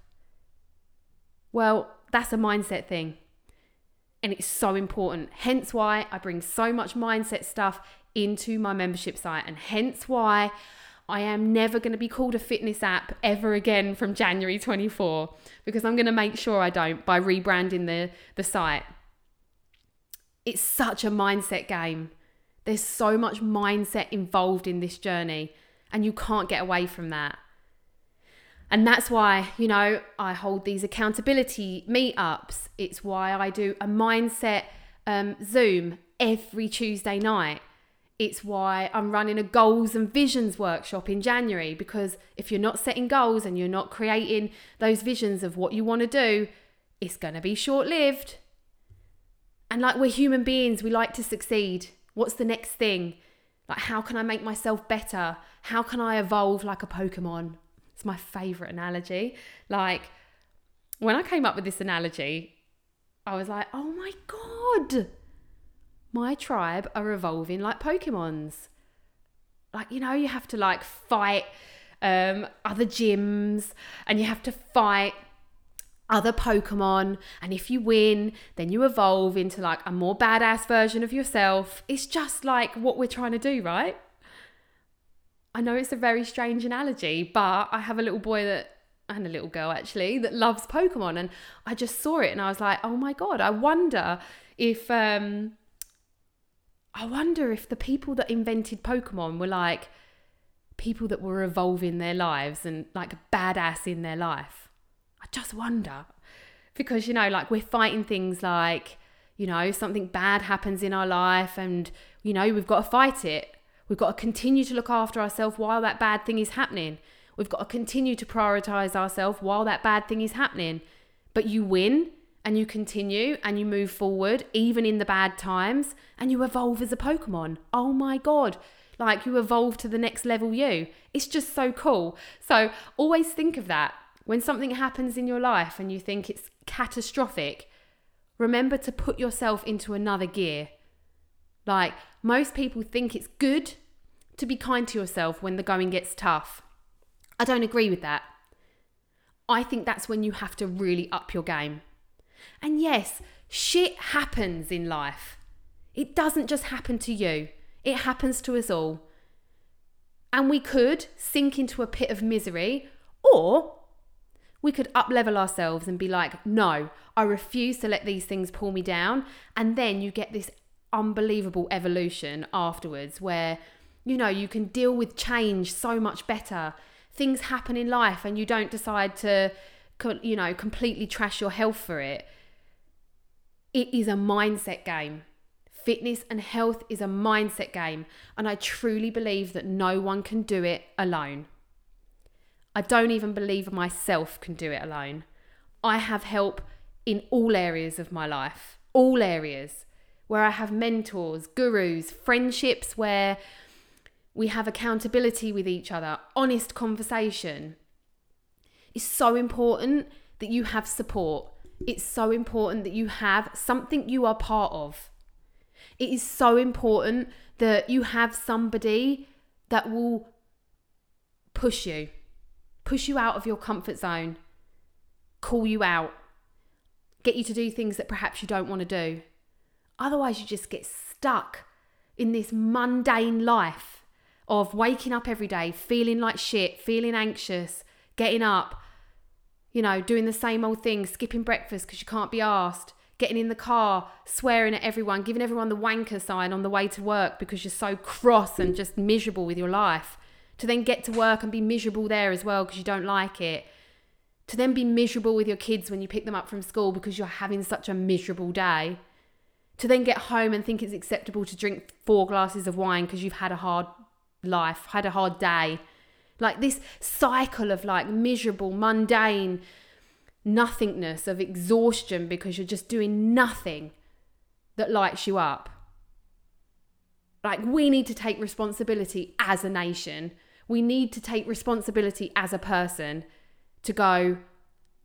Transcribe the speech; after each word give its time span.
Well, 1.56 1.88
that's 2.12 2.34
a 2.34 2.36
mindset 2.36 2.84
thing. 2.84 3.14
And 4.22 4.30
it's 4.30 4.46
so 4.46 4.74
important. 4.74 5.30
Hence 5.32 5.72
why 5.72 6.06
I 6.12 6.18
bring 6.18 6.42
so 6.42 6.70
much 6.70 6.92
mindset 6.92 7.46
stuff 7.46 7.80
into 8.14 8.58
my 8.58 8.74
membership 8.74 9.16
site, 9.16 9.44
and 9.46 9.56
hence 9.56 10.06
why 10.06 10.50
I 11.08 11.20
am 11.20 11.54
never 11.54 11.80
going 11.80 11.92
to 11.92 11.98
be 11.98 12.08
called 12.08 12.34
a 12.34 12.38
fitness 12.38 12.82
app 12.82 13.16
ever 13.22 13.54
again 13.54 13.94
from 13.94 14.12
January 14.12 14.58
24 14.58 15.32
because 15.64 15.82
I'm 15.82 15.96
going 15.96 16.04
to 16.04 16.12
make 16.12 16.36
sure 16.36 16.60
I 16.60 16.68
don't 16.68 17.06
by 17.06 17.18
rebranding 17.18 17.86
the, 17.86 18.10
the 18.34 18.44
site. 18.44 18.82
It's 20.44 20.60
such 20.60 21.04
a 21.04 21.10
mindset 21.10 21.68
game. 21.68 22.10
There's 22.66 22.84
so 22.84 23.16
much 23.16 23.40
mindset 23.40 24.08
involved 24.10 24.66
in 24.66 24.80
this 24.80 24.98
journey, 24.98 25.54
and 25.90 26.04
you 26.04 26.12
can't 26.12 26.50
get 26.50 26.60
away 26.60 26.84
from 26.84 27.08
that. 27.08 27.38
And 28.70 28.86
that's 28.86 29.10
why, 29.10 29.50
you 29.58 29.68
know, 29.68 30.00
I 30.18 30.32
hold 30.32 30.64
these 30.64 30.82
accountability 30.82 31.84
meetups. 31.88 32.68
It's 32.78 33.04
why 33.04 33.32
I 33.32 33.50
do 33.50 33.76
a 33.80 33.86
mindset 33.86 34.64
um, 35.06 35.36
Zoom 35.44 35.98
every 36.18 36.68
Tuesday 36.68 37.18
night. 37.18 37.60
It's 38.18 38.42
why 38.42 38.90
I'm 38.92 39.12
running 39.12 39.38
a 39.38 39.42
goals 39.42 39.94
and 39.94 40.12
visions 40.12 40.58
workshop 40.58 41.08
in 41.08 41.20
January 41.20 41.74
because 41.74 42.16
if 42.36 42.50
you're 42.50 42.60
not 42.60 42.78
setting 42.78 43.08
goals 43.08 43.44
and 43.44 43.58
you're 43.58 43.68
not 43.68 43.90
creating 43.90 44.50
those 44.78 45.02
visions 45.02 45.42
of 45.42 45.56
what 45.56 45.72
you 45.72 45.84
want 45.84 46.00
to 46.00 46.06
do, 46.06 46.48
it's 47.00 47.16
going 47.16 47.34
to 47.34 47.40
be 47.40 47.54
short 47.54 47.86
lived. 47.86 48.38
And 49.70 49.82
like 49.82 49.96
we're 49.96 50.10
human 50.10 50.44
beings, 50.44 50.82
we 50.82 50.90
like 50.90 51.12
to 51.14 51.22
succeed. 51.22 51.88
What's 52.14 52.34
the 52.34 52.44
next 52.44 52.70
thing? 52.70 53.14
Like, 53.68 53.80
how 53.80 54.00
can 54.00 54.16
I 54.16 54.22
make 54.22 54.42
myself 54.42 54.88
better? 54.88 55.36
How 55.62 55.82
can 55.82 56.00
I 56.00 56.18
evolve 56.18 56.64
like 56.64 56.82
a 56.82 56.86
Pokemon? 56.86 57.56
It's 57.96 58.04
my 58.04 58.16
favorite 58.16 58.70
analogy. 58.70 59.36
Like, 59.70 60.02
when 60.98 61.16
I 61.16 61.22
came 61.22 61.46
up 61.46 61.56
with 61.56 61.64
this 61.64 61.80
analogy, 61.80 62.54
I 63.26 63.36
was 63.36 63.48
like, 63.48 63.68
oh 63.72 63.84
my 63.84 64.12
God, 64.26 65.08
my 66.12 66.34
tribe 66.34 66.90
are 66.94 67.10
evolving 67.10 67.60
like 67.60 67.80
Pokemons. 67.80 68.68
Like, 69.72 69.90
you 69.90 70.00
know, 70.00 70.12
you 70.12 70.28
have 70.28 70.46
to 70.48 70.58
like 70.58 70.84
fight 70.84 71.44
um, 72.02 72.46
other 72.66 72.84
gyms 72.84 73.72
and 74.06 74.20
you 74.20 74.26
have 74.26 74.42
to 74.42 74.52
fight 74.52 75.14
other 76.10 76.34
Pokemon. 76.34 77.16
And 77.40 77.54
if 77.54 77.70
you 77.70 77.80
win, 77.80 78.32
then 78.56 78.70
you 78.70 78.84
evolve 78.84 79.38
into 79.38 79.62
like 79.62 79.80
a 79.86 79.90
more 79.90 80.16
badass 80.16 80.68
version 80.68 81.02
of 81.02 81.14
yourself. 81.14 81.82
It's 81.88 82.04
just 82.04 82.44
like 82.44 82.74
what 82.74 82.98
we're 82.98 83.06
trying 83.06 83.32
to 83.32 83.38
do, 83.38 83.62
right? 83.62 83.96
I 85.56 85.62
know 85.62 85.74
it's 85.74 85.90
a 85.90 85.96
very 85.96 86.22
strange 86.22 86.66
analogy, 86.66 87.22
but 87.22 87.70
I 87.72 87.80
have 87.80 87.98
a 87.98 88.02
little 88.02 88.18
boy 88.18 88.44
that 88.44 88.72
and 89.08 89.26
a 89.26 89.30
little 89.30 89.48
girl 89.48 89.70
actually 89.70 90.18
that 90.18 90.34
loves 90.34 90.66
Pokemon 90.66 91.18
and 91.18 91.30
I 91.64 91.74
just 91.74 92.02
saw 92.02 92.18
it 92.18 92.30
and 92.30 92.42
I 92.42 92.48
was 92.48 92.60
like, 92.60 92.78
"Oh 92.84 92.94
my 92.94 93.14
god, 93.14 93.40
I 93.40 93.48
wonder 93.48 94.18
if 94.58 94.90
um 94.90 95.52
I 96.92 97.06
wonder 97.06 97.52
if 97.52 97.70
the 97.70 97.76
people 97.76 98.14
that 98.16 98.30
invented 98.30 98.84
Pokemon 98.84 99.38
were 99.38 99.46
like 99.46 99.88
people 100.76 101.08
that 101.08 101.22
were 101.22 101.42
evolving 101.42 101.96
their 101.96 102.12
lives 102.12 102.66
and 102.66 102.84
like 102.94 103.14
badass 103.30 103.86
in 103.86 104.02
their 104.02 104.16
life. 104.16 104.68
I 105.22 105.26
just 105.32 105.54
wonder. 105.54 106.04
Because 106.74 107.08
you 107.08 107.14
know, 107.14 107.30
like 107.30 107.50
we're 107.50 107.62
fighting 107.62 108.04
things 108.04 108.42
like, 108.42 108.98
you 109.38 109.46
know, 109.46 109.70
something 109.70 110.08
bad 110.08 110.42
happens 110.42 110.82
in 110.82 110.92
our 110.92 111.06
life 111.06 111.56
and 111.56 111.90
you 112.22 112.34
know, 112.34 112.52
we've 112.52 112.66
got 112.66 112.84
to 112.84 112.90
fight 112.90 113.24
it 113.24 113.55
We've 113.88 113.98
got 113.98 114.16
to 114.16 114.20
continue 114.20 114.64
to 114.64 114.74
look 114.74 114.90
after 114.90 115.20
ourselves 115.20 115.58
while 115.58 115.80
that 115.82 116.00
bad 116.00 116.26
thing 116.26 116.38
is 116.38 116.50
happening. 116.50 116.98
We've 117.36 117.48
got 117.48 117.58
to 117.58 117.64
continue 117.64 118.16
to 118.16 118.26
prioritize 118.26 118.96
ourselves 118.96 119.38
while 119.40 119.64
that 119.64 119.82
bad 119.82 120.08
thing 120.08 120.22
is 120.22 120.32
happening. 120.32 120.80
But 121.34 121.46
you 121.46 121.64
win 121.64 122.10
and 122.44 122.58
you 122.58 122.64
continue 122.64 123.36
and 123.42 123.58
you 123.58 123.66
move 123.66 123.90
forward, 123.90 124.44
even 124.52 124.86
in 124.86 124.98
the 124.98 125.04
bad 125.04 125.36
times, 125.36 125.94
and 126.18 126.30
you 126.30 126.42
evolve 126.42 126.80
as 126.80 126.92
a 126.92 126.96
Pokemon. 126.96 127.58
Oh 127.72 127.92
my 127.92 128.18
God. 128.18 128.56
Like 128.98 129.26
you 129.26 129.36
evolve 129.36 129.76
to 129.78 129.88
the 129.88 129.98
next 129.98 130.24
level 130.24 130.54
you. 130.54 130.86
It's 131.12 131.26
just 131.26 131.54
so 131.54 131.72
cool. 131.72 132.16
So 132.40 132.70
always 132.96 133.28
think 133.32 133.56
of 133.56 133.68
that. 133.68 133.94
When 134.24 134.40
something 134.40 134.72
happens 134.72 135.16
in 135.16 135.26
your 135.26 135.38
life 135.38 135.78
and 135.78 135.92
you 135.92 136.00
think 136.00 136.28
it's 136.28 136.50
catastrophic, 136.66 137.68
remember 138.38 138.76
to 138.78 138.90
put 138.90 139.18
yourself 139.18 139.62
into 139.64 139.94
another 139.94 140.26
gear. 140.26 140.70
Like 141.66 141.94
most 142.22 142.54
people 142.54 142.82
think 142.82 143.14
it's 143.14 143.26
good 143.38 143.74
to 144.36 144.46
be 144.46 144.56
kind 144.56 144.86
to 144.88 144.98
yourself 144.98 145.42
when 145.42 145.56
the 145.56 145.62
going 145.62 145.90
gets 145.90 146.14
tough. 146.14 146.62
I 147.38 147.44
don't 147.44 147.62
agree 147.62 147.90
with 147.90 148.02
that. 148.02 148.22
I 149.48 149.62
think 149.62 149.84
that's 149.84 150.08
when 150.08 150.22
you 150.22 150.32
have 150.32 150.56
to 150.56 150.66
really 150.66 151.10
up 151.12 151.34
your 151.34 151.42
game. 151.42 151.82
And 152.62 152.80
yes, 152.80 153.20
shit 153.48 153.96
happens 153.96 154.70
in 154.70 154.88
life. 154.88 155.36
It 155.94 156.14
doesn't 156.14 156.48
just 156.48 156.64
happen 156.64 156.98
to 157.00 157.12
you, 157.12 157.48
it 157.84 157.98
happens 157.98 158.40
to 158.42 158.56
us 158.56 158.70
all. 158.70 159.02
And 160.32 160.50
we 160.50 160.60
could 160.60 161.06
sink 161.16 161.58
into 161.58 161.82
a 161.82 161.86
pit 161.86 162.10
of 162.10 162.22
misery, 162.22 162.88
or 163.22 163.76
we 164.60 164.72
could 164.72 164.88
up 164.94 165.08
level 165.08 165.38
ourselves 165.38 165.86
and 165.86 165.98
be 165.98 166.08
like, 166.08 166.44
no, 166.44 166.90
I 167.16 167.22
refuse 167.22 167.78
to 167.78 167.88
let 167.88 168.04
these 168.04 168.24
things 168.24 168.50
pull 168.50 168.72
me 168.72 168.82
down. 168.82 169.24
And 169.56 169.76
then 169.76 170.02
you 170.02 170.10
get 170.10 170.32
this 170.32 170.50
unbelievable 170.92 171.68
evolution 171.70 172.46
afterwards 172.52 173.20
where, 173.20 173.58
you 174.04 174.16
know, 174.16 174.28
you 174.28 174.48
can 174.48 174.66
deal 174.66 174.94
with 174.94 175.16
change 175.16 175.72
so 175.72 176.00
much 176.00 176.26
better. 176.26 176.74
Things 177.12 177.42
happen 177.42 177.76
in 177.76 177.88
life 177.88 178.24
and 178.24 178.38
you 178.38 178.46
don't 178.46 178.70
decide 178.70 179.16
to 179.16 179.52
you 180.22 180.36
know 180.36 180.52
completely 180.52 181.06
trash 181.06 181.40
your 181.40 181.50
health 181.50 181.76
for 181.76 182.00
it. 182.00 182.26
It 183.72 183.92
is 183.92 184.08
a 184.08 184.12
mindset 184.12 184.84
game. 184.84 185.22
Fitness 185.70 186.24
and 186.30 186.40
health 186.40 186.82
is 186.88 187.00
a 187.00 187.06
mindset 187.06 187.72
game 187.72 188.06
and 188.36 188.48
i 188.48 188.56
truly 188.56 189.08
believe 189.08 189.52
that 189.52 189.64
no 189.64 190.00
one 190.00 190.22
can 190.22 190.42
do 190.42 190.64
it 190.64 190.82
alone. 190.98 191.46
I 192.74 192.82
don't 192.82 193.10
even 193.10 193.32
believe 193.32 193.72
myself 193.72 194.40
can 194.40 194.54
do 194.54 194.70
it 194.72 194.82
alone. 194.82 195.24
I 195.82 195.98
have 195.98 196.24
help 196.24 196.60
in 197.06 197.22
all 197.30 197.56
areas 197.56 197.98
of 197.98 198.12
my 198.12 198.26
life 198.26 198.76
all 198.96 199.22
areas 199.22 199.84
where 200.26 200.42
i 200.42 200.50
have 200.50 200.72
mentors 200.72 201.46
gurus 201.46 202.10
friendships 202.10 202.96
where 202.96 203.38
we 204.36 204.48
have 204.48 204.68
accountability 204.68 205.50
with 205.50 205.66
each 205.66 205.90
other, 205.90 206.18
honest 206.36 206.74
conversation. 206.74 207.74
It's 208.94 209.04
so 209.04 209.34
important 209.34 210.08
that 210.40 210.50
you 210.50 210.64
have 210.64 210.86
support. 210.86 211.48
It's 211.86 212.04
so 212.04 212.30
important 212.30 212.84
that 212.84 212.92
you 212.92 213.08
have 213.08 213.50
something 213.54 214.08
you 214.08 214.26
are 214.26 214.34
part 214.34 214.72
of. 214.72 215.10
It 215.98 216.10
is 216.10 216.22
so 216.22 216.58
important 216.58 217.30
that 217.58 217.88
you 217.88 218.02
have 218.02 218.34
somebody 218.34 219.26
that 219.70 219.90
will 219.90 220.28
push 221.54 221.86
you, 221.86 222.08
push 222.84 223.08
you 223.08 223.16
out 223.16 223.36
of 223.36 223.46
your 223.46 223.56
comfort 223.56 223.98
zone, 223.98 224.36
call 225.40 225.66
you 225.66 225.82
out, 225.82 226.12
get 227.22 227.36
you 227.36 227.44
to 227.44 227.54
do 227.54 227.70
things 227.70 227.96
that 227.96 228.06
perhaps 228.08 228.42
you 228.42 228.48
don't 228.48 228.68
want 228.68 228.80
to 228.80 228.84
do. 228.84 229.22
Otherwise, 229.98 230.40
you 230.40 230.46
just 230.46 230.70
get 230.70 230.86
stuck 230.86 231.64
in 232.16 232.32
this 232.32 232.52
mundane 232.52 233.44
life 233.44 234.04
of 234.48 234.74
waking 234.74 235.12
up 235.12 235.28
every 235.28 235.48
day 235.48 235.72
feeling 235.72 236.20
like 236.20 236.38
shit, 236.38 236.80
feeling 236.80 237.14
anxious, 237.14 237.84
getting 238.16 238.42
up, 238.42 238.80
you 239.72 239.82
know, 239.82 240.00
doing 240.00 240.24
the 240.24 240.32
same 240.32 240.64
old 240.64 240.82
thing, 240.82 241.04
skipping 241.04 241.42
breakfast 241.42 241.86
because 241.86 242.00
you 242.00 242.06
can't 242.06 242.30
be 242.30 242.40
asked, 242.40 242.92
getting 243.18 243.36
in 243.36 243.48
the 243.48 243.54
car, 243.54 244.10
swearing 244.24 244.74
at 244.74 244.82
everyone, 244.82 245.22
giving 245.22 245.42
everyone 245.42 245.68
the 245.68 245.76
wanker 245.76 246.20
sign 246.20 246.52
on 246.52 246.62
the 246.62 246.70
way 246.70 246.86
to 246.88 247.02
work 247.02 247.38
because 247.38 247.64
you're 247.64 247.70
so 247.70 247.96
cross 247.96 248.58
and 248.58 248.76
just 248.76 248.96
miserable 248.96 249.46
with 249.46 249.58
your 249.58 249.68
life. 249.68 250.16
To 250.58 250.66
then 250.66 250.84
get 250.84 251.04
to 251.04 251.12
work 251.12 251.42
and 251.42 251.52
be 251.52 251.60
miserable 251.60 252.08
there 252.08 252.30
as 252.30 252.44
well 252.44 252.64
because 252.64 252.78
you 252.78 252.84
don't 252.84 253.04
like 253.04 253.40
it. 253.40 253.66
To 254.46 254.56
then 254.56 254.72
be 254.72 254.84
miserable 254.84 255.34
with 255.34 255.48
your 255.48 255.56
kids 255.56 255.90
when 255.90 256.00
you 256.00 256.08
pick 256.08 256.24
them 256.24 256.34
up 256.34 256.48
from 256.48 256.62
school 256.62 256.92
because 256.92 257.18
you're 257.18 257.26
having 257.26 257.62
such 257.62 257.88
a 257.88 257.94
miserable 257.94 258.52
day. 258.52 258.98
To 259.78 259.88
then 259.88 260.04
get 260.04 260.18
home 260.18 260.54
and 260.54 260.64
think 260.64 260.82
it's 260.82 260.94
acceptable 260.94 261.44
to 261.44 261.56
drink 261.56 261.90
four 262.04 262.26
glasses 262.26 262.66
of 262.66 262.76
wine 262.76 263.04
because 263.04 263.22
you've 263.22 263.34
had 263.34 263.52
a 263.52 263.56
hard 263.56 263.86
life, 264.42 264.86
had 264.88 265.04
a 265.04 265.10
hard 265.10 265.38
day. 265.38 265.80
Like 266.40 266.60
this 266.60 266.80
cycle 267.00 267.70
of 267.70 267.84
like 267.84 268.08
miserable, 268.08 268.70
mundane 268.70 269.60
nothingness, 270.44 271.26
of 271.26 271.40
exhaustion 271.40 272.28
because 272.28 272.56
you're 272.56 272.66
just 272.66 272.88
doing 272.88 273.34
nothing 273.34 273.90
that 274.76 274.90
lights 274.90 275.26
you 275.26 275.36
up. 275.36 275.68
Like, 277.42 277.64
we 277.64 277.90
need 277.90 278.06
to 278.06 278.14
take 278.14 278.40
responsibility 278.40 279.34
as 279.38 279.64
a 279.64 279.70
nation. 279.70 280.32
We 280.68 280.82
need 280.82 281.12
to 281.12 281.20
take 281.20 281.46
responsibility 281.46 282.32
as 282.34 282.52
a 282.52 282.58
person 282.58 283.24
to 283.82 283.92
go, 283.92 284.38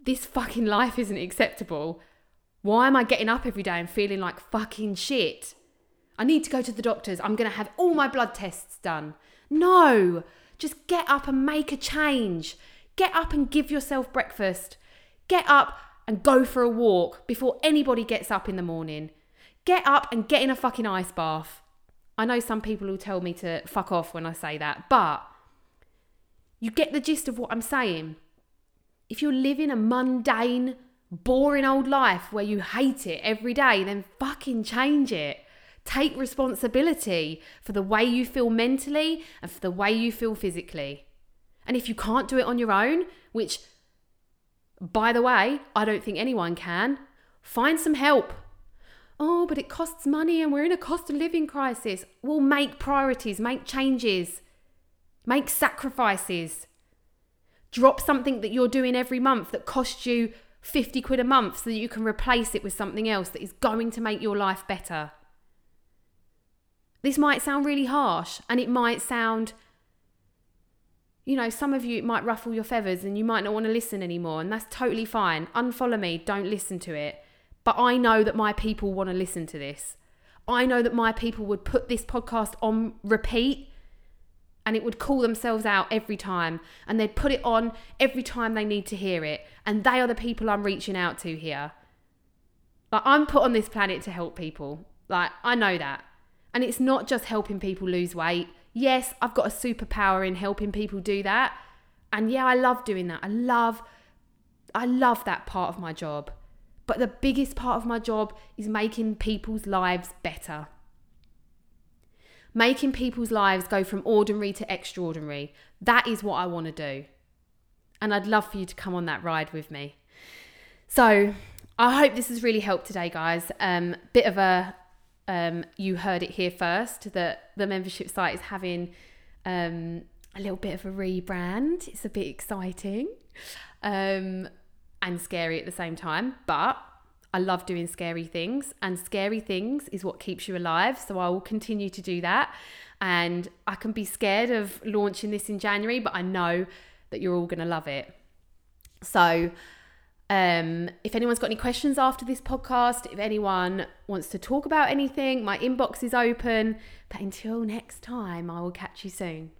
this 0.03 0.25
fucking 0.25 0.65
life 0.65 0.97
isn't 0.97 1.17
acceptable. 1.17 2.01
Why 2.61 2.87
am 2.87 2.95
I 2.95 3.03
getting 3.03 3.29
up 3.29 3.45
every 3.45 3.63
day 3.63 3.79
and 3.79 3.89
feeling 3.89 4.19
like 4.19 4.39
fucking 4.39 4.95
shit? 4.95 5.55
I 6.17 6.23
need 6.23 6.43
to 6.43 6.49
go 6.49 6.61
to 6.61 6.71
the 6.71 6.81
doctors. 6.81 7.19
I'm 7.21 7.35
going 7.35 7.49
to 7.49 7.57
have 7.57 7.71
all 7.77 7.95
my 7.95 8.07
blood 8.07 8.35
tests 8.35 8.77
done. 8.77 9.15
No, 9.49 10.23
just 10.59 10.87
get 10.87 11.09
up 11.09 11.27
and 11.27 11.45
make 11.45 11.71
a 11.71 11.77
change. 11.77 12.57
Get 12.95 13.15
up 13.15 13.33
and 13.33 13.49
give 13.49 13.71
yourself 13.71 14.13
breakfast. 14.13 14.77
Get 15.27 15.45
up 15.47 15.79
and 16.07 16.21
go 16.21 16.45
for 16.45 16.61
a 16.61 16.69
walk 16.69 17.25
before 17.25 17.57
anybody 17.63 18.03
gets 18.03 18.29
up 18.29 18.47
in 18.47 18.57
the 18.57 18.61
morning. 18.61 19.09
Get 19.65 19.85
up 19.87 20.11
and 20.11 20.27
get 20.27 20.41
in 20.41 20.49
a 20.49 20.55
fucking 20.55 20.85
ice 20.85 21.11
bath. 21.11 21.61
I 22.17 22.25
know 22.25 22.39
some 22.39 22.61
people 22.61 22.87
will 22.87 22.97
tell 22.97 23.21
me 23.21 23.33
to 23.35 23.65
fuck 23.65 23.91
off 23.91 24.13
when 24.13 24.25
I 24.25 24.33
say 24.33 24.57
that, 24.59 24.89
but 24.89 25.23
you 26.59 26.69
get 26.69 26.93
the 26.93 26.99
gist 26.99 27.27
of 27.27 27.39
what 27.39 27.51
I'm 27.51 27.61
saying. 27.61 28.17
If 29.09 29.21
you're 29.21 29.33
living 29.33 29.71
a 29.71 29.75
mundane, 29.75 30.75
boring 31.11 31.65
old 31.65 31.87
life 31.87 32.31
where 32.31 32.43
you 32.43 32.61
hate 32.61 33.05
it 33.05 33.19
every 33.21 33.53
day, 33.53 33.83
then 33.83 34.05
fucking 34.17 34.63
change 34.63 35.11
it. 35.11 35.39
Take 35.83 36.15
responsibility 36.15 37.41
for 37.61 37.73
the 37.73 37.81
way 37.81 38.03
you 38.03 38.25
feel 38.25 38.49
mentally 38.49 39.23
and 39.41 39.51
for 39.51 39.59
the 39.59 39.71
way 39.71 39.91
you 39.91 40.11
feel 40.11 40.35
physically. 40.35 41.05
And 41.67 41.75
if 41.75 41.89
you 41.89 41.95
can't 41.95 42.27
do 42.27 42.37
it 42.37 42.45
on 42.45 42.57
your 42.57 42.71
own, 42.71 43.05
which, 43.33 43.59
by 44.79 45.11
the 45.11 45.21
way, 45.21 45.59
I 45.75 45.85
don't 45.85 46.03
think 46.03 46.17
anyone 46.17 46.55
can, 46.55 46.99
find 47.41 47.79
some 47.79 47.95
help. 47.95 48.33
Oh, 49.19 49.45
but 49.45 49.57
it 49.57 49.69
costs 49.69 50.07
money 50.07 50.41
and 50.41 50.51
we're 50.51 50.65
in 50.65 50.71
a 50.71 50.77
cost 50.77 51.09
of 51.09 51.15
living 51.15 51.45
crisis. 51.45 52.05
Well, 52.23 52.39
make 52.39 52.79
priorities, 52.79 53.39
make 53.39 53.65
changes, 53.65 54.41
make 55.25 55.49
sacrifices. 55.49 56.67
Drop 57.71 57.99
something 58.01 58.41
that 58.41 58.51
you're 58.51 58.67
doing 58.67 58.95
every 58.95 59.19
month 59.19 59.51
that 59.51 59.65
costs 59.65 60.05
you 60.05 60.33
50 60.61 61.01
quid 61.01 61.19
a 61.19 61.23
month 61.23 61.57
so 61.57 61.69
that 61.69 61.77
you 61.77 61.89
can 61.89 62.03
replace 62.03 62.53
it 62.55 62.63
with 62.63 62.73
something 62.73 63.09
else 63.09 63.29
that 63.29 63.41
is 63.41 63.51
going 63.53 63.91
to 63.91 64.01
make 64.01 64.21
your 64.21 64.37
life 64.37 64.63
better. 64.67 65.11
This 67.01 67.17
might 67.17 67.41
sound 67.41 67.65
really 67.65 67.85
harsh 67.85 68.41
and 68.47 68.59
it 68.59 68.69
might 68.69 69.01
sound, 69.01 69.53
you 71.25 71.35
know, 71.35 71.49
some 71.49 71.73
of 71.73 71.83
you, 71.83 72.03
might 72.03 72.23
ruffle 72.23 72.53
your 72.53 72.63
feathers 72.63 73.03
and 73.03 73.17
you 73.17 73.25
might 73.25 73.43
not 73.43 73.53
want 73.53 73.65
to 73.65 73.71
listen 73.71 74.03
anymore. 74.03 74.39
And 74.39 74.51
that's 74.51 74.65
totally 74.69 75.05
fine. 75.05 75.47
Unfollow 75.55 75.99
me, 75.99 76.19
don't 76.23 76.45
listen 76.45 76.77
to 76.79 76.93
it. 76.93 77.23
But 77.63 77.75
I 77.77 77.97
know 77.97 78.23
that 78.23 78.35
my 78.35 78.53
people 78.53 78.93
want 78.93 79.09
to 79.09 79.15
listen 79.15 79.47
to 79.47 79.57
this. 79.57 79.97
I 80.47 80.65
know 80.65 80.81
that 80.83 80.93
my 80.93 81.11
people 81.11 81.45
would 81.45 81.65
put 81.65 81.89
this 81.89 82.03
podcast 82.03 82.53
on 82.61 82.93
repeat 83.03 83.70
and 84.65 84.75
it 84.75 84.83
would 84.83 84.99
call 84.99 85.21
themselves 85.21 85.65
out 85.65 85.87
every 85.91 86.17
time 86.17 86.59
and 86.87 86.99
they'd 86.99 87.15
put 87.15 87.31
it 87.31 87.41
on 87.43 87.73
every 87.99 88.23
time 88.23 88.53
they 88.53 88.65
need 88.65 88.85
to 88.87 88.95
hear 88.95 89.25
it. 89.25 89.41
And 89.65 89.83
they 89.83 89.99
are 89.99 90.07
the 90.07 90.15
people 90.15 90.49
I'm 90.49 90.63
reaching 90.63 90.95
out 90.95 91.17
to 91.19 91.35
here. 91.35 91.71
Like, 92.91 93.01
I'm 93.05 93.25
put 93.25 93.43
on 93.43 93.53
this 93.53 93.69
planet 93.69 94.01
to 94.03 94.11
help 94.11 94.35
people. 94.35 94.85
Like, 95.07 95.31
I 95.43 95.55
know 95.55 95.77
that. 95.77 96.03
And 96.53 96.63
it's 96.63 96.79
not 96.79 97.07
just 97.07 97.25
helping 97.25 97.59
people 97.59 97.87
lose 97.87 98.13
weight. 98.13 98.49
Yes, 98.73 99.13
I've 99.21 99.33
got 99.33 99.47
a 99.47 99.49
superpower 99.49 100.27
in 100.27 100.35
helping 100.35 100.71
people 100.71 100.99
do 100.99 101.23
that. 101.23 101.53
And 102.13 102.29
yeah, 102.29 102.45
I 102.45 102.55
love 102.55 102.83
doing 102.83 103.07
that. 103.07 103.21
I 103.23 103.27
love 103.27 103.81
I 104.73 104.85
love 104.85 105.25
that 105.25 105.45
part 105.45 105.69
of 105.73 105.81
my 105.81 105.91
job. 105.91 106.31
But 106.85 106.99
the 106.99 107.07
biggest 107.07 107.55
part 107.55 107.77
of 107.77 107.85
my 107.85 107.99
job 107.99 108.33
is 108.57 108.67
making 108.67 109.15
people's 109.15 109.65
lives 109.65 110.09
better. 110.23 110.67
Making 112.53 112.91
people's 112.91 113.31
lives 113.31 113.67
go 113.67 113.83
from 113.83 114.01
ordinary 114.03 114.51
to 114.53 114.73
extraordinary. 114.73 115.53
That 115.79 116.07
is 116.07 116.23
what 116.23 116.35
I 116.35 116.45
want 116.45 116.65
to 116.65 116.71
do. 116.71 117.05
And 118.01 118.13
I'd 118.13 118.27
love 118.27 118.51
for 118.51 118.57
you 118.57 118.65
to 118.65 118.75
come 118.75 118.93
on 118.93 119.05
that 119.05 119.23
ride 119.23 119.53
with 119.53 119.71
me. 119.71 119.95
So, 120.87 121.33
I 121.79 121.97
hope 121.97 122.15
this 122.15 122.27
has 122.27 122.43
really 122.43 122.59
helped 122.59 122.85
today, 122.85 123.09
guys. 123.09 123.51
Um, 123.59 123.95
bit 124.13 124.25
of 124.25 124.37
a 124.37 124.75
um, 125.27 125.63
you 125.77 125.95
heard 125.95 126.23
it 126.23 126.31
here 126.31 126.51
first 126.51 127.13
that 127.13 127.51
the 127.55 127.65
membership 127.65 128.09
site 128.09 128.35
is 128.35 128.41
having 128.41 128.93
um, 129.45 130.01
a 130.35 130.41
little 130.41 130.57
bit 130.57 130.73
of 130.73 130.85
a 130.85 130.91
rebrand. 130.91 131.87
It's 131.87 132.03
a 132.05 132.09
bit 132.09 132.27
exciting 132.27 133.07
um, 133.81 134.49
and 135.01 135.21
scary 135.21 135.59
at 135.59 135.65
the 135.65 135.71
same 135.71 135.95
time, 135.95 136.35
but 136.45 136.77
I 137.33 137.39
love 137.39 137.65
doing 137.65 137.87
scary 137.87 138.25
things, 138.25 138.73
and 138.81 138.99
scary 138.99 139.39
things 139.39 139.87
is 139.89 140.03
what 140.03 140.19
keeps 140.19 140.47
you 140.47 140.57
alive. 140.57 140.97
So 140.99 141.17
I 141.19 141.29
will 141.29 141.41
continue 141.41 141.89
to 141.89 142.01
do 142.01 142.21
that. 142.21 142.53
And 142.99 143.47
I 143.65 143.75
can 143.75 143.93
be 143.93 144.05
scared 144.05 144.51
of 144.51 144.79
launching 144.85 145.31
this 145.31 145.49
in 145.49 145.57
January, 145.57 145.99
but 145.99 146.13
I 146.13 146.21
know 146.21 146.65
that 147.09 147.21
you're 147.21 147.35
all 147.35 147.47
going 147.47 147.59
to 147.59 147.65
love 147.65 147.87
it. 147.87 148.13
So, 149.01 149.51
um, 150.29 150.89
if 151.03 151.13
anyone's 151.15 151.39
got 151.39 151.47
any 151.47 151.55
questions 151.55 151.97
after 151.97 152.23
this 152.23 152.39
podcast, 152.39 153.11
if 153.11 153.19
anyone 153.19 153.87
wants 154.07 154.27
to 154.27 154.39
talk 154.39 154.65
about 154.65 154.89
anything, 154.89 155.43
my 155.43 155.57
inbox 155.57 156.03
is 156.03 156.13
open. 156.13 156.77
But 157.09 157.21
until 157.21 157.61
next 157.61 158.01
time, 158.01 158.49
I 158.49 158.61
will 158.61 158.71
catch 158.71 159.03
you 159.03 159.09
soon. 159.09 159.51